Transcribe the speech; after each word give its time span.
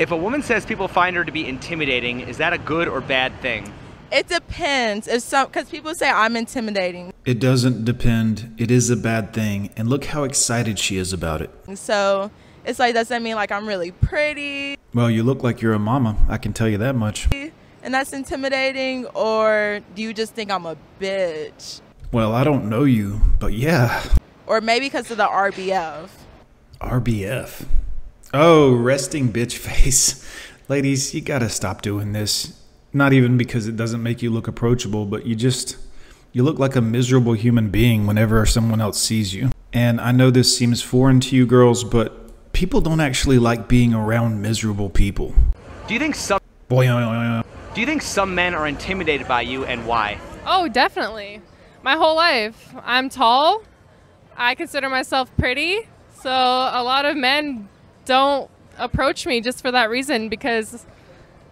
If 0.00 0.12
a 0.12 0.16
woman 0.16 0.42
says 0.42 0.64
people 0.64 0.86
find 0.86 1.16
her 1.16 1.24
to 1.24 1.32
be 1.32 1.44
intimidating, 1.44 2.20
is 2.20 2.36
that 2.38 2.52
a 2.52 2.58
good 2.58 2.86
or 2.86 3.00
bad 3.00 3.32
thing? 3.40 3.72
It 4.12 4.28
depends. 4.28 5.08
If 5.08 5.22
some, 5.22 5.48
because 5.48 5.68
people 5.68 5.92
say 5.92 6.08
I'm 6.08 6.36
intimidating. 6.36 7.12
It 7.24 7.40
doesn't 7.40 7.84
depend. 7.84 8.54
It 8.58 8.70
is 8.70 8.90
a 8.90 8.96
bad 8.96 9.34
thing. 9.34 9.70
And 9.76 9.88
look 9.90 10.04
how 10.04 10.22
excited 10.22 10.78
she 10.78 10.98
is 10.98 11.12
about 11.12 11.42
it. 11.42 11.50
So 11.74 12.30
it's 12.64 12.78
like, 12.78 12.94
does 12.94 13.08
that 13.08 13.22
mean 13.22 13.34
like 13.34 13.50
I'm 13.50 13.66
really 13.66 13.90
pretty 13.90 14.78
Well, 14.94 15.10
you 15.10 15.24
look 15.24 15.42
like 15.42 15.60
you're 15.60 15.74
a 15.74 15.80
mama. 15.80 16.16
I 16.28 16.38
can 16.38 16.52
tell 16.52 16.68
you 16.68 16.78
that 16.78 16.94
much. 16.94 17.28
and 17.82 17.92
that's 17.92 18.12
intimidating? 18.12 19.06
Or 19.06 19.80
do 19.96 20.02
you 20.02 20.14
just 20.14 20.32
think 20.32 20.52
I'm 20.52 20.64
a 20.64 20.76
bitch? 21.00 21.80
Well, 22.12 22.32
I 22.32 22.44
don't 22.44 22.68
know 22.70 22.84
you, 22.84 23.20
but 23.40 23.52
yeah. 23.52 24.00
Or 24.46 24.60
maybe 24.60 24.86
because 24.86 25.10
of 25.10 25.16
the 25.16 25.26
RBF. 25.26 26.08
RBF. 26.80 27.66
Oh, 28.34 28.74
resting 28.74 29.32
bitch 29.32 29.56
face. 29.56 30.24
Ladies, 30.68 31.14
you 31.14 31.20
gotta 31.20 31.48
stop 31.48 31.80
doing 31.80 32.12
this. 32.12 32.60
Not 32.92 33.12
even 33.12 33.38
because 33.38 33.66
it 33.66 33.76
doesn't 33.76 34.02
make 34.02 34.22
you 34.22 34.30
look 34.30 34.48
approachable, 34.48 35.06
but 35.06 35.26
you 35.26 35.34
just. 35.34 35.76
You 36.32 36.42
look 36.42 36.58
like 36.58 36.76
a 36.76 36.82
miserable 36.82 37.32
human 37.32 37.70
being 37.70 38.06
whenever 38.06 38.44
someone 38.44 38.82
else 38.82 39.00
sees 39.00 39.34
you. 39.34 39.50
And 39.72 39.98
I 39.98 40.12
know 40.12 40.30
this 40.30 40.56
seems 40.56 40.82
foreign 40.82 41.20
to 41.20 41.34
you 41.34 41.46
girls, 41.46 41.84
but 41.84 42.52
people 42.52 42.82
don't 42.82 43.00
actually 43.00 43.38
like 43.38 43.66
being 43.66 43.94
around 43.94 44.42
miserable 44.42 44.90
people. 44.90 45.34
Do 45.86 45.94
you 45.94 46.00
think 46.00 46.14
some 46.14 46.38
Boy, 46.68 46.86
oh, 46.88 46.98
oh, 46.98 47.42
oh, 47.42 47.74
Do 47.74 47.80
you 47.80 47.86
think 47.86 48.02
some 48.02 48.34
men 48.34 48.54
are 48.54 48.66
intimidated 48.66 49.26
by 49.26 49.40
you 49.40 49.64
and 49.64 49.86
why? 49.86 50.20
Oh, 50.44 50.68
definitely. 50.68 51.40
My 51.82 51.96
whole 51.96 52.14
life. 52.14 52.74
I'm 52.84 53.08
tall. 53.08 53.62
I 54.36 54.54
consider 54.54 54.90
myself 54.90 55.34
pretty. 55.38 55.88
So 56.20 56.30
a 56.30 56.82
lot 56.84 57.06
of 57.06 57.16
men 57.16 57.70
don't 58.08 58.50
approach 58.76 59.26
me 59.26 59.40
just 59.40 59.62
for 59.62 59.70
that 59.70 59.88
reason 59.90 60.28
because 60.28 60.84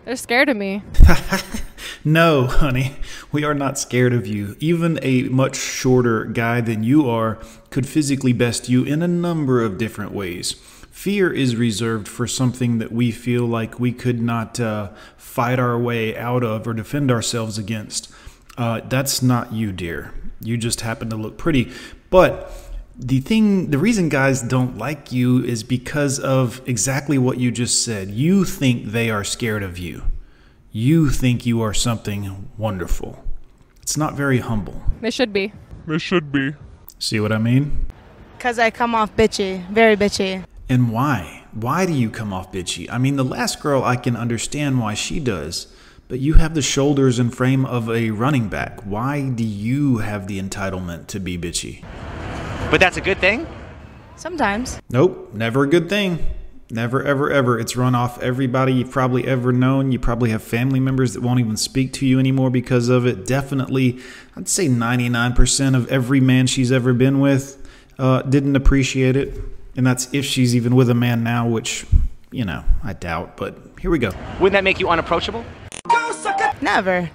they're 0.05 0.17
scared 0.17 0.49
of 0.49 0.57
me. 0.57 0.83
No, 2.09 2.47
honey, 2.47 2.95
we 3.33 3.43
are 3.43 3.53
not 3.53 3.81
scared 3.81 4.13
of 4.13 4.29
you. 4.29 4.57
Even 4.61 5.01
a 5.03 5.25
much 5.25 5.57
shorter 5.57 6.25
guy 6.25 6.61
than 6.61 6.85
you 6.85 7.11
are 7.11 7.41
could 7.71 7.85
physically 7.85 8.33
best 8.33 8.69
you 8.69 8.85
in 8.85 9.03
a 9.03 9.09
number 9.09 9.61
of 9.61 9.77
different 9.77 10.13
ways. 10.13 10.53
Fear 10.93 11.33
is 11.33 11.57
reserved 11.57 12.07
for 12.07 12.29
something 12.29 12.79
that 12.79 12.93
we 12.93 13.11
feel 13.11 13.45
like 13.45 13.81
we 13.81 13.91
could 13.91 14.23
not 14.23 14.61
uh, 14.61 14.91
fight 15.17 15.59
our 15.59 15.77
way 15.77 16.17
out 16.17 16.45
of 16.45 16.69
or 16.69 16.75
defend 16.75 17.11
ourselves 17.11 17.59
against. 17.59 18.09
Uh, 18.57 18.83
that's 18.89 19.21
not 19.21 19.53
you, 19.53 19.73
dear. 19.73 20.15
You 20.41 20.57
just 20.57 20.83
happen 20.83 21.11
to 21.11 21.17
look 21.17 21.37
pretty. 21.37 21.73
But 22.09 22.66
the 22.99 23.21
thing, 23.21 23.71
the 23.71 23.79
reason 23.79 24.09
guys 24.09 24.41
don't 24.43 24.79
like 24.79 25.13
you 25.13 25.45
is 25.45 25.63
because 25.63 26.19
of 26.19 26.63
exactly 26.67 27.19
what 27.19 27.39
you 27.39 27.51
just 27.51 27.85
said. 27.85 28.11
You 28.11 28.45
think 28.45 28.87
they 28.87 29.11
are 29.11 29.25
scared 29.25 29.63
of 29.63 29.79
you. 29.79 30.05
You 30.73 31.11
think 31.11 31.45
you 31.45 31.61
are 31.63 31.75
something 31.75 32.51
wonderful. 32.57 33.23
It's 33.83 33.97
not 33.97 34.15
very 34.15 34.39
humble. 34.39 34.83
They 35.01 35.11
should 35.11 35.33
be. 35.33 35.53
It 35.87 36.01
should 36.01 36.33
be. 36.33 36.55
See 36.99 37.21
what 37.21 37.33
I 37.33 37.39
mean? 37.39 37.87
Because 38.37 38.59
I 38.59 38.71
come 38.71 38.95
off 38.95 39.15
bitchy, 39.15 39.69
very 39.71 39.97
bitchy. 39.97 40.45
And 40.69 40.91
why? 40.91 41.45
Why 41.53 41.87
do 41.87 41.93
you 41.93 42.11
come 42.11 42.33
off 42.33 42.53
bitchy? 42.53 42.89
I 42.91 42.99
mean, 42.99 43.17
the 43.17 43.25
last 43.25 43.61
girl, 43.61 43.85
I 43.85 43.97
can 43.97 44.17
understand 44.17 44.81
why 44.81 44.95
she 44.95 45.21
does, 45.21 45.69
but 46.09 46.19
you 46.19 46.35
have 46.35 46.55
the 46.55 46.63
shoulders 46.63 47.19
and 47.19 47.35
frame 47.35 47.65
of 47.65 47.89
a 47.91 48.11
running 48.11 48.49
back. 48.49 48.81
Why 48.83 49.29
do 49.29 49.45
you 49.45 49.99
have 49.99 50.27
the 50.27 50.41
entitlement 50.41 51.07
to 51.09 51.21
be 51.21 51.39
bitchy? 51.39 51.85
But 52.71 52.81
that's 52.81 52.97
a 52.97 53.01
good 53.01 53.19
thing? 53.19 53.47
Sometimes. 54.17 54.81
Nope, 54.91 55.33
never 55.35 55.65
a 55.65 55.69
good 55.69 55.89
thing. 55.89 56.27
Never, 56.69 57.03
ever, 57.03 57.31
ever. 57.31 57.61
It's 57.61 57.77
run 57.77 57.95
off 57.95 58.21
everybody 58.21 58.73
you've 58.73 58.91
probably 58.91 59.25
ever 59.27 59.53
known. 59.53 59.93
You 59.93 60.01
probably 60.01 60.31
have 60.31 60.43
family 60.43 60.81
members 60.81 61.15
that 61.15 61.23
won't 61.23 61.39
even 61.39 61.57
speak 61.57 61.93
to 61.95 62.07
you 62.07 62.19
anymore 62.19 62.51
because 62.51 62.89
of 62.89 63.07
it. 63.07 63.25
Definitely, 63.25 64.01
I'd 64.37 64.49
say 64.49 64.67
99% 64.67 65.77
of 65.77 65.89
every 65.93 66.19
man 66.19 66.49
she's 66.49 66.73
ever 66.73 66.93
been 66.93 67.21
with 67.21 67.65
uh, 67.99 68.23
didn't 68.23 68.57
appreciate 68.57 69.17
it. 69.17 69.39
And 69.77 69.87
that's 69.87 70.13
if 70.13 70.25
she's 70.25 70.57
even 70.57 70.75
with 70.75 70.91
a 70.91 70.95
man 70.95 71.23
now, 71.23 71.47
which, 71.47 71.87
you 72.33 72.45
know, 72.45 72.65
I 72.83 72.95
doubt. 72.95 73.37
But 73.37 73.57
here 73.81 73.91
we 73.91 73.99
go. 73.99 74.11
Wouldn't 74.41 74.55
that 74.55 74.65
make 74.65 74.81
you 74.81 74.89
unapproachable? 74.89 75.45
Never. 76.61 77.11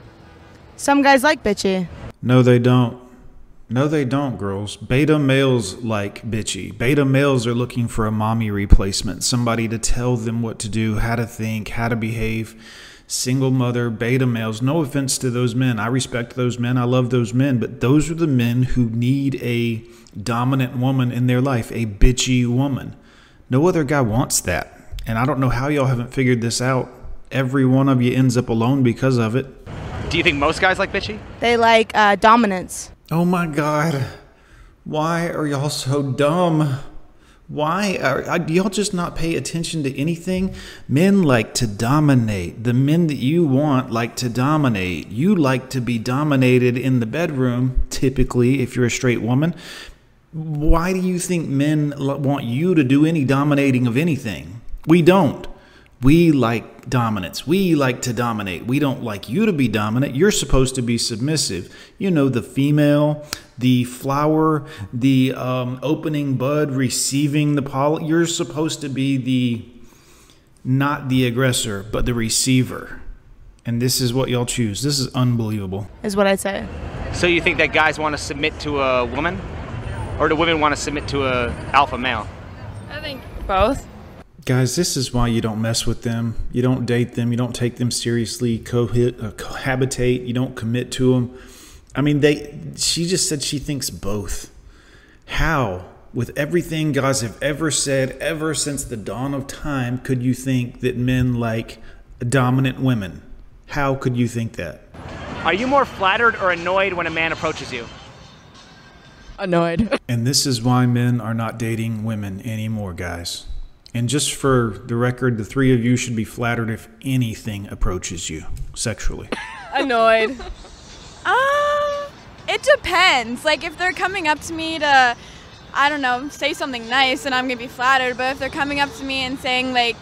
Some 0.77 1.01
guys 1.01 1.23
like 1.23 1.43
bitchy. 1.43 1.87
No, 2.21 2.41
they 2.41 2.59
don't. 2.59 3.00
No, 3.71 3.87
they 3.87 4.03
don't, 4.03 4.37
girls. 4.37 4.75
Beta 4.75 5.17
males 5.17 5.75
like 5.75 6.29
bitchy. 6.29 6.77
Beta 6.77 7.05
males 7.05 7.47
are 7.47 7.53
looking 7.53 7.87
for 7.87 8.05
a 8.05 8.11
mommy 8.11 8.51
replacement, 8.51 9.23
somebody 9.23 9.69
to 9.69 9.79
tell 9.79 10.17
them 10.17 10.41
what 10.41 10.59
to 10.59 10.67
do, 10.67 10.97
how 10.97 11.15
to 11.15 11.25
think, 11.25 11.69
how 11.69 11.87
to 11.87 11.95
behave. 11.95 12.61
Single 13.07 13.49
mother, 13.49 13.89
beta 13.89 14.25
males. 14.25 14.61
No 14.61 14.81
offense 14.81 15.17
to 15.19 15.29
those 15.29 15.55
men. 15.55 15.79
I 15.79 15.87
respect 15.87 16.35
those 16.35 16.59
men. 16.59 16.77
I 16.77 16.83
love 16.83 17.11
those 17.11 17.33
men. 17.33 17.59
But 17.59 17.79
those 17.79 18.11
are 18.11 18.15
the 18.15 18.27
men 18.27 18.63
who 18.63 18.89
need 18.89 19.41
a 19.41 19.85
dominant 20.21 20.75
woman 20.75 21.09
in 21.09 21.27
their 21.27 21.39
life, 21.39 21.71
a 21.71 21.85
bitchy 21.85 22.45
woman. 22.45 22.97
No 23.49 23.67
other 23.67 23.85
guy 23.85 24.01
wants 24.01 24.41
that. 24.41 24.97
And 25.07 25.17
I 25.17 25.25
don't 25.25 25.39
know 25.39 25.49
how 25.49 25.69
y'all 25.69 25.85
haven't 25.85 26.13
figured 26.13 26.41
this 26.41 26.61
out. 26.61 26.91
Every 27.31 27.65
one 27.65 27.87
of 27.87 28.01
you 28.01 28.13
ends 28.13 28.35
up 28.35 28.49
alone 28.49 28.83
because 28.83 29.17
of 29.17 29.33
it. 29.33 29.47
Do 30.09 30.17
you 30.17 30.23
think 30.25 30.37
most 30.37 30.59
guys 30.59 30.77
like 30.77 30.91
bitchy? 30.91 31.19
They 31.39 31.55
like 31.55 31.91
uh, 31.95 32.17
dominance. 32.17 32.91
Oh 33.11 33.25
my 33.25 33.45
God. 33.45 34.05
Why 34.85 35.27
are 35.27 35.45
y'all 35.45 35.69
so 35.69 36.01
dumb? 36.01 36.79
Why 37.49 37.97
are, 38.01 38.39
do 38.39 38.53
y'all 38.53 38.69
just 38.69 38.93
not 38.93 39.17
pay 39.17 39.35
attention 39.35 39.83
to 39.83 39.99
anything? 39.99 40.55
Men 40.87 41.21
like 41.21 41.53
to 41.55 41.67
dominate. 41.67 42.63
The 42.63 42.73
men 42.73 43.07
that 43.07 43.17
you 43.17 43.45
want 43.45 43.91
like 43.91 44.15
to 44.17 44.29
dominate. 44.29 45.09
You 45.09 45.35
like 45.35 45.69
to 45.71 45.81
be 45.81 45.99
dominated 45.99 46.77
in 46.77 47.01
the 47.01 47.05
bedroom, 47.05 47.81
typically, 47.89 48.61
if 48.61 48.77
you're 48.77 48.85
a 48.85 48.91
straight 48.91 49.21
woman. 49.21 49.55
Why 50.31 50.93
do 50.93 50.99
you 50.99 51.19
think 51.19 51.49
men 51.49 51.93
want 51.97 52.45
you 52.45 52.73
to 52.75 52.83
do 52.85 53.05
any 53.05 53.25
dominating 53.25 53.87
of 53.87 53.97
anything? 53.97 54.61
We 54.87 55.01
don't. 55.01 55.47
We 56.01 56.31
like 56.31 56.89
dominance. 56.89 57.45
We 57.45 57.75
like 57.75 58.01
to 58.03 58.13
dominate. 58.13 58.65
We 58.65 58.79
don't 58.79 59.03
like 59.03 59.29
you 59.29 59.45
to 59.45 59.53
be 59.53 59.67
dominant. 59.67 60.15
You're 60.15 60.31
supposed 60.31 60.73
to 60.75 60.81
be 60.81 60.97
submissive. 60.97 61.75
You 61.99 62.09
know, 62.09 62.27
the 62.27 62.41
female, 62.41 63.23
the 63.57 63.83
flower, 63.83 64.65
the 64.91 65.33
um, 65.33 65.79
opening 65.83 66.37
bud, 66.37 66.71
receiving 66.71 67.53
the 67.53 67.61
pollen. 67.61 68.05
You're 68.05 68.25
supposed 68.25 68.81
to 68.81 68.89
be 68.89 69.17
the 69.17 69.65
not 70.63 71.09
the 71.09 71.25
aggressor, 71.25 71.83
but 71.83 72.05
the 72.05 72.13
receiver. 72.13 73.01
And 73.65 73.79
this 73.79 74.01
is 74.01 74.11
what 74.11 74.29
y'all 74.29 74.45
choose. 74.45 74.81
This 74.81 74.99
is 74.99 75.13
unbelievable. 75.13 75.87
Is 76.01 76.15
what 76.15 76.25
I'd 76.25 76.39
say. 76.39 76.65
So 77.13 77.27
you 77.27 77.41
think 77.41 77.59
that 77.59 77.73
guys 77.73 77.99
want 77.99 78.13
to 78.13 78.17
submit 78.17 78.59
to 78.61 78.81
a 78.81 79.05
woman? 79.05 79.39
Or 80.19 80.29
do 80.29 80.35
women 80.35 80.59
want 80.59 80.75
to 80.75 80.81
submit 80.81 81.07
to 81.09 81.25
a 81.25 81.51
alpha 81.73 81.97
male? 81.97 82.27
I 82.89 82.99
think 83.01 83.21
both. 83.47 83.87
Guys, 84.45 84.75
this 84.75 84.97
is 84.97 85.13
why 85.13 85.27
you 85.27 85.39
don't 85.39 85.61
mess 85.61 85.85
with 85.85 86.01
them. 86.01 86.35
You 86.51 86.63
don't 86.63 86.85
date 86.85 87.13
them. 87.13 87.31
You 87.31 87.37
don't 87.37 87.55
take 87.55 87.75
them 87.75 87.91
seriously. 87.91 88.57
Cohit, 88.57 89.23
uh, 89.23 89.31
cohabitate. 89.31 90.25
You 90.25 90.33
don't 90.33 90.55
commit 90.55 90.91
to 90.93 91.13
them. 91.13 91.37
I 91.95 92.01
mean, 92.01 92.21
they. 92.21 92.59
She 92.75 93.05
just 93.05 93.29
said 93.29 93.43
she 93.43 93.59
thinks 93.59 93.91
both. 93.91 94.49
How, 95.27 95.85
with 96.13 96.35
everything 96.35 96.91
guys 96.91 97.21
have 97.21 97.41
ever 97.41 97.69
said 97.69 98.11
ever 98.19 98.55
since 98.55 98.83
the 98.83 98.97
dawn 98.97 99.35
of 99.35 99.45
time, 99.45 99.99
could 99.99 100.23
you 100.23 100.33
think 100.33 100.79
that 100.79 100.97
men 100.97 101.35
like 101.35 101.77
dominant 102.27 102.79
women? 102.79 103.21
How 103.67 103.93
could 103.93 104.17
you 104.17 104.27
think 104.27 104.53
that? 104.53 104.81
Are 105.43 105.53
you 105.53 105.67
more 105.67 105.85
flattered 105.85 106.35
or 106.35 106.51
annoyed 106.51 106.93
when 106.93 107.05
a 107.05 107.11
man 107.11 107.31
approaches 107.31 107.71
you? 107.71 107.85
Annoyed. 109.37 109.99
And 110.07 110.27
this 110.27 110.45
is 110.45 110.61
why 110.61 110.85
men 110.87 111.21
are 111.21 111.33
not 111.33 111.57
dating 111.57 112.03
women 112.03 112.41
anymore, 112.41 112.93
guys. 112.93 113.45
And 113.93 114.07
just 114.07 114.33
for 114.33 114.81
the 114.85 114.95
record, 114.95 115.37
the 115.37 115.43
three 115.43 115.73
of 115.73 115.83
you 115.83 115.97
should 115.97 116.15
be 116.15 116.23
flattered 116.23 116.69
if 116.69 116.87
anything 117.01 117.67
approaches 117.67 118.29
you 118.29 118.45
sexually. 118.73 119.27
Annoyed. 119.73 120.39
Um, 121.25 122.11
it 122.47 122.63
depends. 122.63 123.43
Like 123.43 123.63
if 123.63 123.77
they're 123.77 123.91
coming 123.91 124.27
up 124.27 124.39
to 124.41 124.53
me 124.53 124.79
to, 124.79 125.15
I 125.73 125.89
don't 125.89 126.01
know, 126.01 126.29
say 126.29 126.53
something 126.53 126.87
nice, 126.89 127.25
and 127.25 127.35
I'm 127.35 127.45
gonna 127.45 127.57
be 127.57 127.67
flattered. 127.67 128.17
But 128.17 128.33
if 128.33 128.39
they're 128.39 128.49
coming 128.49 128.79
up 128.79 128.93
to 128.95 129.03
me 129.03 129.23
and 129.25 129.37
saying 129.39 129.73
like 129.73 129.97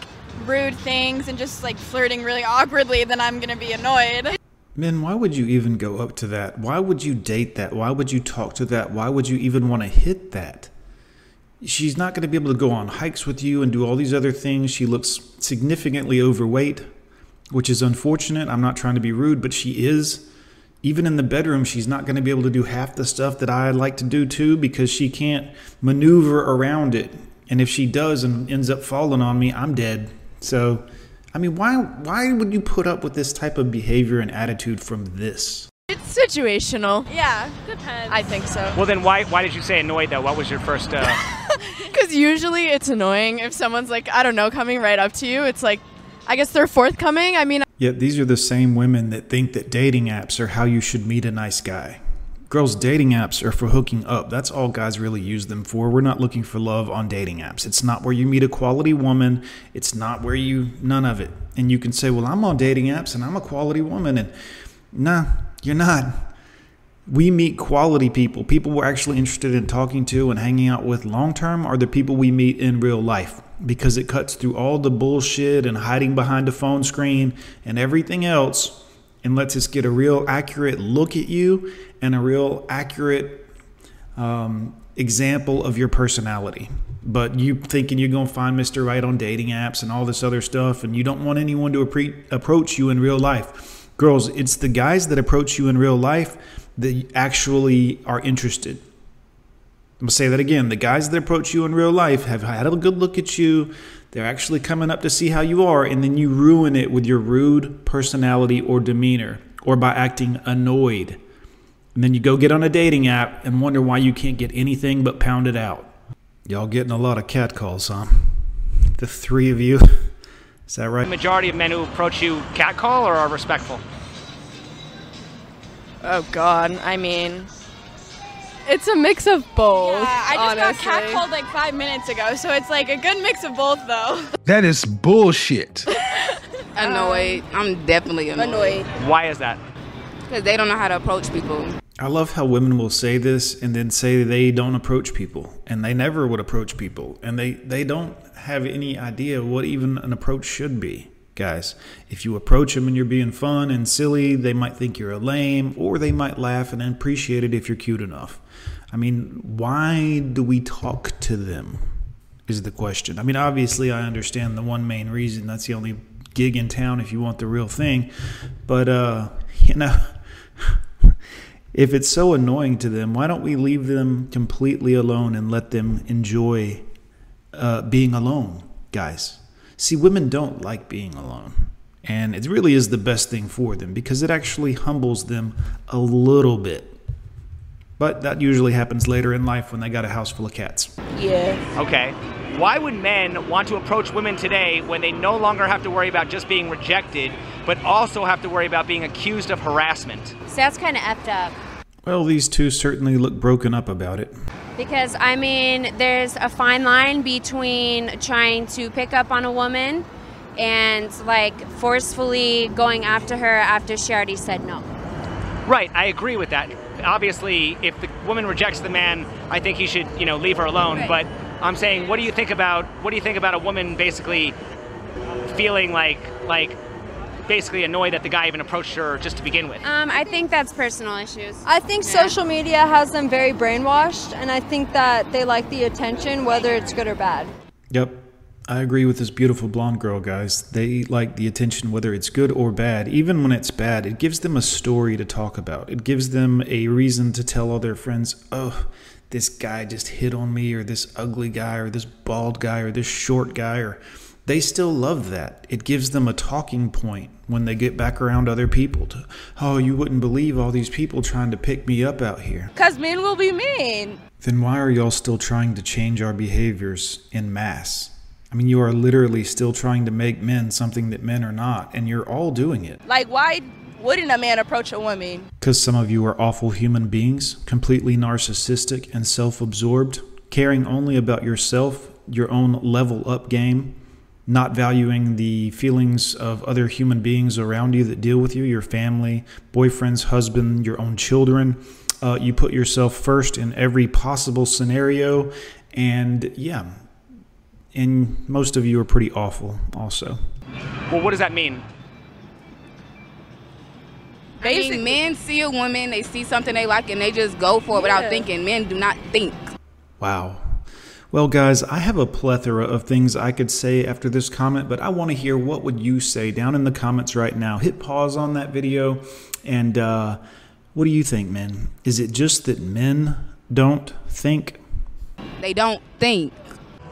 rude 0.46 0.76
things 0.76 1.28
and 1.28 1.36
just 1.36 1.62
like 1.62 1.76
flirting 1.76 2.22
really 2.22 2.44
awkwardly, 2.44 3.04
then 3.04 3.20
I'm 3.20 3.40
gonna 3.40 3.56
be 3.56 3.72
annoyed. 3.72 4.36
Men, 4.76 5.02
why 5.02 5.14
would 5.14 5.36
you 5.36 5.46
even 5.46 5.76
go 5.76 5.98
up 5.98 6.14
to 6.16 6.26
that? 6.28 6.58
Why 6.60 6.78
would 6.78 7.02
you 7.02 7.14
date 7.14 7.56
that? 7.56 7.72
Why 7.72 7.90
would 7.90 8.12
you 8.12 8.20
talk 8.20 8.54
to 8.54 8.64
that? 8.66 8.92
Why 8.92 9.08
would 9.08 9.28
you 9.28 9.36
even 9.36 9.68
want 9.68 9.82
to 9.82 9.88
hit 9.88 10.30
that? 10.30 10.70
She's 11.64 11.96
not 11.96 12.14
going 12.14 12.22
to 12.22 12.28
be 12.28 12.36
able 12.36 12.52
to 12.52 12.58
go 12.58 12.70
on 12.70 12.88
hikes 12.88 13.26
with 13.26 13.42
you 13.42 13.62
and 13.62 13.70
do 13.70 13.86
all 13.86 13.96
these 13.96 14.14
other 14.14 14.32
things. 14.32 14.70
She 14.70 14.86
looks 14.86 15.20
significantly 15.38 16.20
overweight, 16.20 16.84
which 17.50 17.68
is 17.68 17.82
unfortunate. 17.82 18.48
I'm 18.48 18.62
not 18.62 18.76
trying 18.76 18.94
to 18.94 19.00
be 19.00 19.12
rude, 19.12 19.42
but 19.42 19.52
she 19.52 19.86
is. 19.86 20.26
Even 20.82 21.06
in 21.06 21.16
the 21.16 21.22
bedroom, 21.22 21.64
she's 21.64 21.86
not 21.86 22.06
going 22.06 22.16
to 22.16 22.22
be 22.22 22.30
able 22.30 22.42
to 22.44 22.50
do 22.50 22.62
half 22.62 22.96
the 22.96 23.04
stuff 23.04 23.38
that 23.40 23.50
I 23.50 23.70
like 23.70 23.98
to 23.98 24.04
do 24.04 24.24
too 24.24 24.56
because 24.56 24.88
she 24.90 25.10
can't 25.10 25.48
maneuver 25.82 26.40
around 26.40 26.94
it. 26.94 27.12
And 27.50 27.60
if 27.60 27.68
she 27.68 27.84
does 27.84 28.24
and 28.24 28.50
ends 28.50 28.70
up 28.70 28.82
falling 28.82 29.20
on 29.20 29.38
me, 29.38 29.52
I'm 29.52 29.74
dead. 29.74 30.10
So 30.40 30.86
I 31.34 31.38
mean, 31.38 31.54
why 31.54 31.76
why 31.76 32.32
would 32.32 32.52
you 32.52 32.60
put 32.60 32.86
up 32.86 33.04
with 33.04 33.14
this 33.14 33.32
type 33.32 33.58
of 33.58 33.70
behavior 33.70 34.20
and 34.20 34.30
attitude 34.30 34.80
from 34.80 35.04
this? 35.16 35.68
It's 35.90 36.16
situational. 36.16 37.06
Yeah. 37.12 37.50
Depends. 37.66 38.12
I 38.12 38.22
think 38.22 38.46
so. 38.46 38.60
Well, 38.76 38.86
then 38.86 39.02
why 39.02 39.24
why 39.24 39.42
did 39.42 39.54
you 39.54 39.62
say 39.62 39.80
annoyed 39.80 40.10
though? 40.10 40.20
What 40.20 40.36
was 40.36 40.48
your 40.50 40.60
first? 40.60 40.92
Uh, 40.94 41.04
Because 41.92 42.14
usually 42.14 42.66
it's 42.66 42.88
annoying 42.88 43.40
if 43.40 43.52
someone's 43.52 43.90
like, 43.90 44.08
I 44.08 44.22
don't 44.22 44.36
know, 44.36 44.50
coming 44.50 44.80
right 44.80 44.98
up 44.98 45.12
to 45.14 45.26
you. 45.26 45.42
It's 45.44 45.62
like, 45.62 45.80
I 46.26 46.36
guess 46.36 46.52
they're 46.52 46.66
forthcoming. 46.68 47.36
I 47.36 47.44
mean, 47.44 47.62
Yet 47.78 47.98
these 47.98 48.18
are 48.18 48.24
the 48.24 48.36
same 48.36 48.74
women 48.74 49.10
that 49.10 49.28
think 49.28 49.52
that 49.54 49.70
dating 49.70 50.06
apps 50.06 50.38
are 50.38 50.48
how 50.48 50.64
you 50.64 50.80
should 50.80 51.06
meet 51.06 51.24
a 51.24 51.30
nice 51.30 51.60
guy. 51.60 52.00
Girls, 52.48 52.74
dating 52.74 53.10
apps 53.10 53.42
are 53.42 53.52
for 53.52 53.68
hooking 53.68 54.04
up. 54.06 54.28
That's 54.28 54.50
all 54.50 54.68
guys 54.68 54.98
really 54.98 55.20
use 55.20 55.46
them 55.46 55.64
for. 55.64 55.88
We're 55.88 56.00
not 56.00 56.20
looking 56.20 56.42
for 56.42 56.58
love 56.58 56.90
on 56.90 57.08
dating 57.08 57.38
apps. 57.38 57.64
It's 57.64 57.82
not 57.82 58.02
where 58.02 58.12
you 58.12 58.26
meet 58.26 58.42
a 58.42 58.48
quality 58.48 58.92
woman. 58.92 59.42
It's 59.72 59.94
not 59.94 60.22
where 60.22 60.34
you, 60.34 60.70
none 60.82 61.04
of 61.04 61.20
it. 61.20 61.30
And 61.56 61.70
you 61.70 61.78
can 61.78 61.92
say, 61.92 62.10
well, 62.10 62.26
I'm 62.26 62.44
on 62.44 62.56
dating 62.56 62.86
apps 62.86 63.14
and 63.14 63.24
I'm 63.24 63.36
a 63.36 63.40
quality 63.40 63.80
woman. 63.80 64.18
And 64.18 64.32
nah, 64.92 65.26
you're 65.62 65.74
not. 65.74 66.06
We 67.10 67.30
meet 67.30 67.58
quality 67.58 68.08
people. 68.08 68.44
People 68.44 68.72
we're 68.72 68.84
actually 68.84 69.18
interested 69.18 69.54
in 69.54 69.66
talking 69.66 70.04
to 70.06 70.30
and 70.30 70.38
hanging 70.38 70.68
out 70.68 70.84
with 70.84 71.04
long 71.04 71.34
term 71.34 71.66
are 71.66 71.76
the 71.76 71.86
people 71.86 72.16
we 72.16 72.30
meet 72.30 72.58
in 72.58 72.80
real 72.80 73.02
life 73.02 73.40
because 73.64 73.96
it 73.96 74.08
cuts 74.08 74.34
through 74.34 74.56
all 74.56 74.78
the 74.78 74.90
bullshit 74.90 75.66
and 75.66 75.78
hiding 75.78 76.14
behind 76.14 76.48
a 76.48 76.52
phone 76.52 76.84
screen 76.84 77.34
and 77.64 77.78
everything 77.78 78.24
else 78.24 78.84
and 79.22 79.36
lets 79.36 79.56
us 79.56 79.66
get 79.66 79.84
a 79.84 79.90
real 79.90 80.24
accurate 80.28 80.78
look 80.78 81.16
at 81.16 81.28
you 81.28 81.72
and 82.00 82.14
a 82.14 82.20
real 82.20 82.64
accurate 82.68 83.46
um, 84.16 84.74
example 84.96 85.64
of 85.64 85.76
your 85.76 85.88
personality. 85.88 86.70
But 87.02 87.38
you 87.38 87.54
thinking 87.56 87.98
you're 87.98 88.08
gonna 88.08 88.26
find 88.26 88.58
Mr. 88.58 88.86
Right 88.86 89.02
on 89.02 89.16
dating 89.16 89.48
apps 89.48 89.82
and 89.82 89.90
all 89.90 90.04
this 90.04 90.22
other 90.22 90.40
stuff, 90.40 90.84
and 90.84 90.94
you 90.94 91.02
don't 91.02 91.24
want 91.24 91.38
anyone 91.38 91.72
to 91.72 91.84
appre- 91.84 92.30
approach 92.30 92.78
you 92.78 92.90
in 92.90 93.00
real 93.00 93.18
life. 93.18 93.79
Girls, 94.00 94.28
it's 94.28 94.56
the 94.56 94.68
guys 94.68 95.08
that 95.08 95.18
approach 95.18 95.58
you 95.58 95.68
in 95.68 95.76
real 95.76 95.94
life 95.94 96.38
that 96.78 97.10
actually 97.14 98.00
are 98.06 98.18
interested. 98.20 98.78
I'm 98.78 100.06
gonna 100.06 100.10
say 100.12 100.26
that 100.28 100.40
again. 100.40 100.70
The 100.70 100.76
guys 100.76 101.10
that 101.10 101.18
approach 101.18 101.52
you 101.52 101.66
in 101.66 101.74
real 101.74 101.92
life 101.92 102.24
have 102.24 102.42
had 102.42 102.66
a 102.66 102.74
good 102.76 102.96
look 102.96 103.18
at 103.18 103.36
you. 103.36 103.74
They're 104.12 104.24
actually 104.24 104.58
coming 104.58 104.90
up 104.90 105.02
to 105.02 105.10
see 105.10 105.28
how 105.28 105.42
you 105.42 105.66
are, 105.66 105.84
and 105.84 106.02
then 106.02 106.16
you 106.16 106.30
ruin 106.30 106.76
it 106.76 106.90
with 106.90 107.04
your 107.04 107.18
rude 107.18 107.84
personality 107.84 108.62
or 108.62 108.80
demeanor, 108.80 109.38
or 109.64 109.76
by 109.76 109.90
acting 109.90 110.40
annoyed. 110.46 111.20
And 111.94 112.02
then 112.02 112.14
you 112.14 112.20
go 112.20 112.38
get 112.38 112.50
on 112.50 112.62
a 112.62 112.70
dating 112.70 113.06
app 113.06 113.44
and 113.44 113.60
wonder 113.60 113.82
why 113.82 113.98
you 113.98 114.14
can't 114.14 114.38
get 114.38 114.50
anything 114.54 115.04
but 115.04 115.20
pounded 115.20 115.56
out. 115.56 115.84
Y'all 116.46 116.66
getting 116.66 116.90
a 116.90 116.96
lot 116.96 117.18
of 117.18 117.26
catcalls, 117.26 117.88
huh? 117.88 118.06
The 118.96 119.06
three 119.06 119.50
of 119.50 119.60
you. 119.60 119.78
Is 120.70 120.76
that 120.76 120.84
the 120.84 120.90
right? 120.90 121.08
majority 121.08 121.48
of 121.48 121.56
men 121.56 121.72
who 121.72 121.82
approach 121.82 122.22
you 122.22 122.40
catcall 122.54 123.04
or 123.04 123.16
are 123.16 123.26
respectful. 123.26 123.80
oh 126.04 126.24
God, 126.30 126.78
I 126.84 126.96
mean, 126.96 127.44
it's 128.68 128.86
a 128.86 128.94
mix 128.94 129.26
of 129.26 129.44
both. 129.56 130.00
Yeah, 130.00 130.26
I 130.28 130.54
just 130.54 130.60
honestly. 130.60 130.84
got 130.84 131.02
catcalled 131.02 131.30
like 131.32 131.44
five 131.46 131.74
minutes 131.74 132.08
ago, 132.08 132.36
so 132.36 132.52
it's 132.52 132.70
like 132.70 132.88
a 132.88 132.96
good 132.96 133.20
mix 133.20 133.42
of 133.42 133.56
both, 133.56 133.84
though. 133.88 134.24
That 134.44 134.64
is 134.64 134.84
bullshit. 134.84 135.86
Annoyed. 136.76 137.42
I'm 137.52 137.84
definitely 137.84 138.30
annoyed. 138.30 138.86
Why 139.08 139.26
is 139.26 139.38
that? 139.38 139.58
Because 140.20 140.44
they 140.44 140.56
don't 140.56 140.68
know 140.68 140.76
how 140.76 140.86
to 140.86 140.94
approach 140.94 141.32
people. 141.32 141.66
I 142.00 142.06
love 142.06 142.32
how 142.32 142.46
women 142.46 142.78
will 142.78 142.88
say 142.88 143.18
this 143.18 143.60
and 143.62 143.76
then 143.76 143.90
say 143.90 144.22
they 144.22 144.50
don't 144.52 144.74
approach 144.74 145.12
people 145.12 145.52
and 145.66 145.84
they 145.84 145.92
never 145.92 146.26
would 146.26 146.40
approach 146.40 146.78
people 146.78 147.18
and 147.22 147.38
they, 147.38 147.52
they 147.52 147.84
don't 147.84 148.16
have 148.38 148.64
any 148.64 148.98
idea 148.98 149.42
what 149.42 149.66
even 149.66 149.98
an 149.98 150.10
approach 150.10 150.46
should 150.46 150.80
be. 150.80 151.10
Guys, 151.34 151.74
if 152.08 152.24
you 152.24 152.36
approach 152.36 152.74
them 152.74 152.86
and 152.86 152.96
you're 152.96 153.04
being 153.04 153.30
fun 153.30 153.70
and 153.70 153.86
silly, 153.86 154.34
they 154.34 154.54
might 154.54 154.78
think 154.78 154.98
you're 154.98 155.12
a 155.12 155.18
lame 155.18 155.74
or 155.76 155.98
they 155.98 156.10
might 156.10 156.38
laugh 156.38 156.72
and 156.72 156.82
appreciate 156.82 157.44
it 157.44 157.52
if 157.52 157.68
you're 157.68 157.76
cute 157.76 158.00
enough. 158.00 158.40
I 158.90 158.96
mean, 158.96 159.42
why 159.42 160.20
do 160.20 160.42
we 160.42 160.60
talk 160.60 161.20
to 161.20 161.36
them? 161.36 161.78
Is 162.48 162.62
the 162.62 162.70
question. 162.72 163.18
I 163.18 163.22
mean, 163.22 163.36
obviously, 163.36 163.92
I 163.92 164.02
understand 164.02 164.58
the 164.58 164.62
one 164.62 164.84
main 164.84 165.08
reason. 165.10 165.46
That's 165.46 165.66
the 165.66 165.74
only 165.74 166.00
gig 166.34 166.56
in 166.56 166.68
town 166.68 166.98
if 166.98 167.12
you 167.12 167.20
want 167.20 167.38
the 167.38 167.46
real 167.46 167.68
thing. 167.68 168.10
But, 168.66 168.88
uh, 168.88 169.28
you 169.60 169.74
know. 169.74 169.96
If 171.72 171.94
it's 171.94 172.08
so 172.08 172.34
annoying 172.34 172.78
to 172.78 172.88
them, 172.88 173.14
why 173.14 173.26
don't 173.26 173.42
we 173.42 173.56
leave 173.56 173.86
them 173.86 174.28
completely 174.30 174.94
alone 174.94 175.34
and 175.34 175.50
let 175.50 175.70
them 175.70 176.04
enjoy 176.08 176.82
uh, 177.52 177.82
being 177.82 178.12
alone, 178.12 178.64
guys? 178.92 179.38
See, 179.76 179.96
women 179.96 180.28
don't 180.28 180.62
like 180.62 180.88
being 180.88 181.14
alone. 181.14 181.70
And 182.04 182.34
it 182.34 182.46
really 182.46 182.74
is 182.74 182.88
the 182.88 182.98
best 182.98 183.30
thing 183.30 183.48
for 183.48 183.76
them 183.76 183.94
because 183.94 184.22
it 184.22 184.30
actually 184.30 184.72
humbles 184.72 185.26
them 185.26 185.56
a 185.88 185.98
little 185.98 186.58
bit. 186.58 186.99
But 188.00 188.22
that 188.22 188.40
usually 188.40 188.72
happens 188.72 189.06
later 189.08 189.34
in 189.34 189.44
life 189.44 189.72
when 189.72 189.82
they 189.82 189.90
got 189.90 190.06
a 190.06 190.08
house 190.08 190.32
full 190.32 190.46
of 190.46 190.54
cats. 190.54 190.88
Yeah. 191.18 191.54
Okay. 191.76 192.12
Why 192.58 192.78
would 192.78 192.94
men 192.94 193.46
want 193.50 193.68
to 193.68 193.76
approach 193.76 194.10
women 194.10 194.36
today 194.36 194.80
when 194.80 195.02
they 195.02 195.12
no 195.12 195.36
longer 195.36 195.66
have 195.66 195.82
to 195.82 195.90
worry 195.90 196.08
about 196.08 196.30
just 196.30 196.48
being 196.48 196.70
rejected, 196.70 197.30
but 197.66 197.76
also 197.84 198.24
have 198.24 198.40
to 198.40 198.48
worry 198.48 198.64
about 198.64 198.86
being 198.86 199.04
accused 199.04 199.50
of 199.50 199.60
harassment? 199.60 200.26
So 200.46 200.56
that's 200.56 200.78
kind 200.78 200.96
of 200.96 201.02
effed 201.02 201.28
up. 201.28 201.52
Well, 202.06 202.24
these 202.24 202.48
two 202.48 202.70
certainly 202.70 203.18
look 203.18 203.34
broken 203.34 203.74
up 203.74 203.90
about 203.90 204.18
it. 204.18 204.34
Because, 204.78 205.14
I 205.20 205.36
mean, 205.36 205.94
there's 205.98 206.36
a 206.36 206.48
fine 206.48 206.84
line 206.84 207.20
between 207.20 208.18
trying 208.18 208.66
to 208.68 208.88
pick 208.88 209.12
up 209.12 209.30
on 209.30 209.44
a 209.44 209.52
woman 209.52 210.06
and, 210.58 211.12
like, 211.26 211.68
forcefully 211.72 212.68
going 212.68 213.04
after 213.04 213.36
her 213.36 213.56
after 213.56 213.98
she 213.98 214.14
already 214.14 214.36
said 214.36 214.64
no. 214.64 214.82
Right, 215.66 215.90
I 215.94 216.06
agree 216.06 216.38
with 216.38 216.48
that. 216.50 216.70
Obviously, 217.04 217.76
if 217.82 217.98
the 218.00 218.08
woman 218.26 218.46
rejects 218.46 218.80
the 218.80 218.88
man, 218.88 219.26
I 219.50 219.60
think 219.60 219.78
he 219.78 219.86
should, 219.86 220.06
you 220.18 220.26
know, 220.26 220.36
leave 220.36 220.56
her 220.56 220.64
alone. 220.64 220.98
Right. 220.98 221.08
But 221.08 221.26
I'm 221.62 221.76
saying, 221.76 222.08
what 222.08 222.16
do 222.16 222.22
you 222.22 222.32
think 222.32 222.50
about 222.50 222.84
what 223.02 223.10
do 223.10 223.16
you 223.16 223.22
think 223.22 223.36
about 223.36 223.54
a 223.54 223.58
woman 223.58 223.96
basically 223.96 224.54
feeling 225.56 225.92
like 225.92 226.18
like 226.46 226.76
basically 227.48 227.82
annoyed 227.82 228.12
that 228.12 228.22
the 228.22 228.28
guy 228.28 228.46
even 228.46 228.60
approached 228.60 228.94
her 228.94 229.18
just 229.18 229.36
to 229.38 229.42
begin 229.42 229.68
with? 229.68 229.84
Um, 229.84 230.10
I 230.10 230.24
think 230.24 230.50
that's 230.50 230.72
personal 230.72 231.16
issues. 231.16 231.56
I 231.66 231.80
think 231.80 232.04
Yeah. 232.04 232.22
social 232.22 232.44
media 232.44 232.86
has 232.86 233.10
them 233.10 233.28
very 233.28 233.52
brainwashed, 233.52 234.34
and 234.36 234.50
I 234.50 234.60
think 234.60 234.92
that 234.92 235.30
they 235.32 235.44
like 235.44 235.68
the 235.68 235.84
attention, 235.84 236.44
whether 236.44 236.72
it's 236.72 236.92
good 236.92 237.08
or 237.08 237.16
bad. 237.16 237.46
Yep. 237.90 238.10
I 238.70 238.82
agree 238.82 239.04
with 239.04 239.18
this 239.18 239.30
beautiful 239.30 239.66
blonde 239.66 239.98
girl, 240.00 240.20
guys. 240.20 240.62
They 240.62 241.02
like 241.02 241.34
the 241.34 241.48
attention, 241.48 241.90
whether 241.90 242.14
it's 242.14 242.30
good 242.30 242.52
or 242.52 242.70
bad. 242.70 243.08
Even 243.08 243.42
when 243.42 243.50
it's 243.50 243.72
bad, 243.72 244.06
it 244.06 244.20
gives 244.20 244.38
them 244.38 244.56
a 244.56 244.62
story 244.62 245.16
to 245.16 245.24
talk 245.24 245.58
about. 245.58 245.90
It 245.90 246.04
gives 246.04 246.30
them 246.30 246.62
a 246.68 246.86
reason 246.86 247.32
to 247.32 247.42
tell 247.42 247.72
all 247.72 247.80
their 247.80 247.96
friends, 247.96 248.44
oh, 248.52 248.86
this 249.30 249.48
guy 249.48 249.86
just 249.86 250.06
hit 250.06 250.34
on 250.34 250.54
me, 250.54 250.72
or 250.72 250.84
this 250.84 251.12
ugly 251.16 251.48
guy, 251.48 251.78
or 251.78 251.90
this 251.90 252.04
bald 252.04 252.60
guy, 252.60 252.78
or 252.78 252.92
this 252.92 253.08
short 253.08 253.54
guy, 253.54 253.78
or 253.78 254.00
they 254.46 254.60
still 254.60 254.92
love 254.92 255.30
that. 255.30 255.66
It 255.68 255.82
gives 255.82 256.10
them 256.10 256.28
a 256.28 256.32
talking 256.32 256.92
point 256.92 257.32
when 257.48 257.64
they 257.64 257.74
get 257.74 257.96
back 257.96 258.20
around 258.20 258.48
other 258.48 258.68
people 258.68 259.04
to, 259.06 259.26
oh, 259.60 259.78
you 259.78 259.96
wouldn't 259.96 260.20
believe 260.20 260.56
all 260.56 260.70
these 260.70 260.90
people 260.90 261.22
trying 261.22 261.50
to 261.50 261.56
pick 261.56 261.88
me 261.88 262.04
up 262.04 262.22
out 262.22 262.42
here. 262.42 262.70
Because 262.74 263.00
men 263.00 263.20
will 263.20 263.34
be 263.34 263.50
mean. 263.50 264.20
Then 264.42 264.60
why 264.60 264.78
are 264.78 264.90
y'all 264.90 265.10
still 265.10 265.38
trying 265.38 265.74
to 265.74 265.82
change 265.82 266.22
our 266.22 266.32
behaviors 266.32 267.26
in 267.32 267.52
mass? 267.52 268.10
I 268.52 268.56
mean, 268.56 268.66
you 268.66 268.80
are 268.80 268.92
literally 268.92 269.44
still 269.44 269.72
trying 269.72 270.04
to 270.06 270.10
make 270.10 270.42
men 270.42 270.72
something 270.72 271.10
that 271.10 271.22
men 271.22 271.44
are 271.44 271.52
not, 271.52 271.94
and 271.94 272.08
you're 272.08 272.28
all 272.28 272.50
doing 272.50 272.84
it. 272.84 273.00
Like, 273.06 273.28
why 273.28 273.60
wouldn't 274.00 274.30
a 274.32 274.38
man 274.38 274.58
approach 274.58 274.92
a 274.92 274.98
woman? 274.98 275.46
Because 275.60 275.80
some 275.80 275.94
of 275.94 276.10
you 276.10 276.24
are 276.26 276.40
awful 276.40 276.70
human 276.70 277.08
beings, 277.08 277.56
completely 277.66 278.16
narcissistic 278.16 279.12
and 279.14 279.24
self 279.26 279.60
absorbed, 279.60 280.20
caring 280.50 280.84
only 280.84 281.16
about 281.16 281.44
yourself, 281.44 282.08
your 282.26 282.50
own 282.50 282.72
level 282.82 283.28
up 283.30 283.48
game, 283.48 283.94
not 284.48 284.74
valuing 284.74 285.36
the 285.36 285.70
feelings 285.70 286.34
of 286.34 286.64
other 286.64 286.88
human 286.88 287.20
beings 287.20 287.56
around 287.56 287.94
you 287.94 288.02
that 288.02 288.20
deal 288.20 288.38
with 288.38 288.56
you, 288.56 288.64
your 288.64 288.82
family, 288.82 289.44
boyfriends, 289.72 290.24
husband, 290.24 290.84
your 290.84 291.00
own 291.00 291.16
children. 291.16 291.76
Uh, 292.20 292.36
you 292.40 292.52
put 292.52 292.72
yourself 292.72 293.14
first 293.14 293.56
in 293.56 293.72
every 293.74 294.08
possible 294.08 294.66
scenario, 294.66 295.52
and 295.94 296.52
yeah, 296.56 296.90
and 297.94 298.48
most 298.48 298.76
of 298.76 298.86
you 298.86 299.00
are 299.00 299.04
pretty 299.04 299.30
awful 299.32 299.78
also. 299.96 300.38
Well, 301.10 301.20
what 301.22 301.30
does 301.30 301.40
that 301.40 301.52
mean? 301.52 301.82
I 304.60 304.62
Basically- 304.62 304.96
mean, 304.98 305.04
men 305.04 305.34
see 305.34 305.60
a 305.62 305.70
woman, 305.70 306.10
they 306.10 306.22
see 306.22 306.44
something 306.44 306.74
they 306.74 306.86
like, 306.86 307.08
and 307.10 307.20
they 307.20 307.30
just 307.30 307.58
go 307.58 307.80
for 307.80 307.98
it 307.98 308.02
without 308.02 308.28
thinking. 308.28 308.64
Men 308.64 308.88
do 308.88 308.98
not 308.98 309.16
think. 309.32 309.54
Wow. 310.20 310.56
Well, 311.32 311.48
guys, 311.48 311.82
I 311.84 311.98
have 312.00 312.18
a 312.18 312.26
plethora 312.26 312.84
of 312.84 313.04
things 313.04 313.36
I 313.36 313.52
could 313.52 313.70
say 313.70 314.04
after 314.04 314.28
this 314.28 314.48
comment, 314.48 314.88
but 314.88 315.00
I 315.00 315.08
want 315.08 315.30
to 315.30 315.36
hear 315.36 315.56
what 315.56 315.82
would 315.84 316.00
you 316.00 316.20
say 316.20 316.50
down 316.50 316.74
in 316.74 316.84
the 316.84 316.90
comments 316.90 317.34
right 317.36 317.56
now. 317.56 317.78
Hit 317.78 318.00
pause 318.00 318.36
on 318.36 318.52
that 318.54 318.70
video, 318.70 319.20
and 319.64 319.96
uh, 319.96 320.38
what 320.92 321.04
do 321.04 321.10
you 321.10 321.22
think, 321.22 321.48
men? 321.48 321.88
Is 322.04 322.18
it 322.20 322.32
just 322.32 322.64
that 322.66 322.80
men 322.80 323.36
don't 323.72 324.12
think? 324.28 324.78
They 325.60 325.72
don't 325.72 326.02
think. 326.18 326.52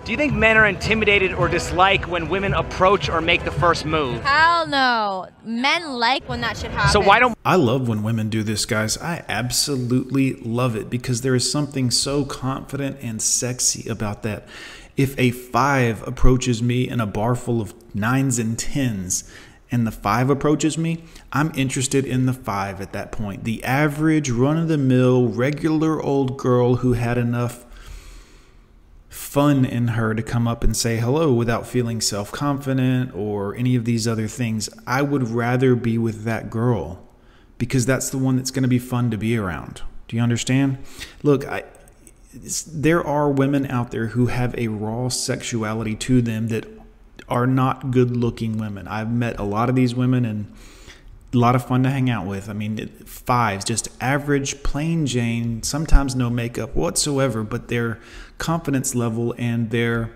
Do 0.08 0.12
you 0.12 0.16
think 0.16 0.32
men 0.32 0.56
are 0.56 0.64
intimidated 0.64 1.34
or 1.34 1.48
dislike 1.48 2.08
when 2.08 2.30
women 2.30 2.54
approach 2.54 3.10
or 3.10 3.20
make 3.20 3.44
the 3.44 3.50
first 3.50 3.84
move? 3.84 4.22
Hell 4.22 4.66
no. 4.66 5.28
Men 5.44 5.98
like 5.98 6.26
when 6.26 6.40
that 6.40 6.56
shit 6.56 6.70
happens. 6.70 6.94
So 6.94 7.00
why 7.00 7.18
don't 7.18 7.36
I 7.44 7.56
love 7.56 7.88
when 7.90 8.02
women 8.02 8.30
do 8.30 8.42
this, 8.42 8.64
guys. 8.64 8.96
I 8.96 9.22
absolutely 9.28 10.36
love 10.36 10.76
it 10.76 10.88
because 10.88 11.20
there 11.20 11.34
is 11.34 11.52
something 11.52 11.90
so 11.90 12.24
confident 12.24 12.96
and 13.02 13.20
sexy 13.20 13.86
about 13.90 14.22
that. 14.22 14.48
If 14.96 15.14
a 15.18 15.30
five 15.30 16.08
approaches 16.08 16.62
me 16.62 16.88
in 16.88 17.02
a 17.02 17.06
bar 17.06 17.34
full 17.34 17.60
of 17.60 17.74
nines 17.94 18.38
and 18.38 18.58
tens, 18.58 19.30
and 19.70 19.86
the 19.86 19.92
five 19.92 20.30
approaches 20.30 20.78
me, 20.78 21.04
I'm 21.34 21.52
interested 21.54 22.06
in 22.06 22.24
the 22.24 22.32
five 22.32 22.80
at 22.80 22.94
that 22.94 23.12
point. 23.12 23.44
The 23.44 23.62
average, 23.62 24.30
run 24.30 24.56
of 24.56 24.68
the 24.68 24.78
mill, 24.78 25.28
regular 25.28 26.00
old 26.00 26.38
girl 26.38 26.76
who 26.76 26.94
had 26.94 27.18
enough 27.18 27.66
fun 29.08 29.64
in 29.64 29.88
her 29.88 30.14
to 30.14 30.22
come 30.22 30.46
up 30.46 30.62
and 30.62 30.76
say 30.76 30.98
hello 30.98 31.32
without 31.32 31.66
feeling 31.66 32.00
self 32.00 32.30
confident 32.30 33.14
or 33.14 33.54
any 33.54 33.74
of 33.74 33.84
these 33.84 34.06
other 34.06 34.28
things. 34.28 34.68
I 34.86 35.02
would 35.02 35.28
rather 35.28 35.74
be 35.74 35.98
with 35.98 36.24
that 36.24 36.50
girl 36.50 37.04
because 37.56 37.86
that's 37.86 38.10
the 38.10 38.18
one 38.18 38.36
that's 38.36 38.50
going 38.50 38.62
to 38.62 38.68
be 38.68 38.78
fun 38.78 39.10
to 39.10 39.18
be 39.18 39.36
around. 39.36 39.82
Do 40.06 40.16
you 40.16 40.22
understand? 40.22 40.78
Look, 41.22 41.46
I, 41.46 41.64
there 42.66 43.04
are 43.04 43.30
women 43.30 43.66
out 43.66 43.90
there 43.90 44.08
who 44.08 44.26
have 44.26 44.54
a 44.56 44.68
raw 44.68 45.08
sexuality 45.08 45.94
to 45.96 46.22
them 46.22 46.48
that 46.48 46.66
are 47.28 47.46
not 47.46 47.90
good 47.90 48.16
looking 48.16 48.58
women. 48.58 48.88
I've 48.88 49.12
met 49.12 49.38
a 49.38 49.44
lot 49.44 49.68
of 49.68 49.74
these 49.74 49.94
women 49.94 50.24
and 50.24 50.52
a 51.34 51.36
lot 51.36 51.54
of 51.54 51.66
fun 51.66 51.82
to 51.82 51.90
hang 51.90 52.08
out 52.08 52.26
with. 52.26 52.48
I 52.48 52.52
mean, 52.52 52.88
fives, 53.04 53.64
just 53.64 53.88
average, 54.00 54.62
plain 54.62 55.06
Jane, 55.06 55.62
sometimes 55.62 56.14
no 56.14 56.30
makeup 56.30 56.74
whatsoever, 56.74 57.42
but 57.42 57.68
their 57.68 57.98
confidence 58.38 58.94
level 58.94 59.34
and 59.38 59.70
their 59.70 60.10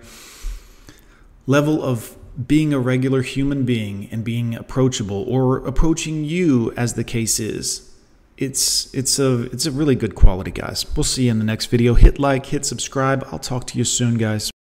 level 1.45 1.83
of 1.83 2.17
being 2.47 2.73
a 2.73 2.79
regular 2.79 3.21
human 3.21 3.63
being 3.63 4.07
and 4.11 4.23
being 4.23 4.55
approachable 4.55 5.23
or 5.27 5.57
approaching 5.67 6.23
you 6.23 6.73
as 6.75 6.93
the 6.93 7.03
case 7.03 7.39
is 7.39 7.91
it's 8.37 8.91
it's 8.95 9.19
a 9.19 9.43
it's 9.51 9.67
a 9.67 9.71
really 9.71 9.95
good 9.95 10.15
quality 10.15 10.51
guys. 10.51 10.85
We'll 10.95 11.03
see 11.03 11.25
you 11.25 11.31
in 11.31 11.37
the 11.37 11.45
next 11.45 11.67
video. 11.67 11.93
Hit 11.93 12.17
like 12.17 12.47
hit 12.47 12.65
subscribe. 12.65 13.27
I'll 13.31 13.39
talk 13.39 13.67
to 13.67 13.77
you 13.77 13.83
soon 13.83 14.17
guys 14.17 14.52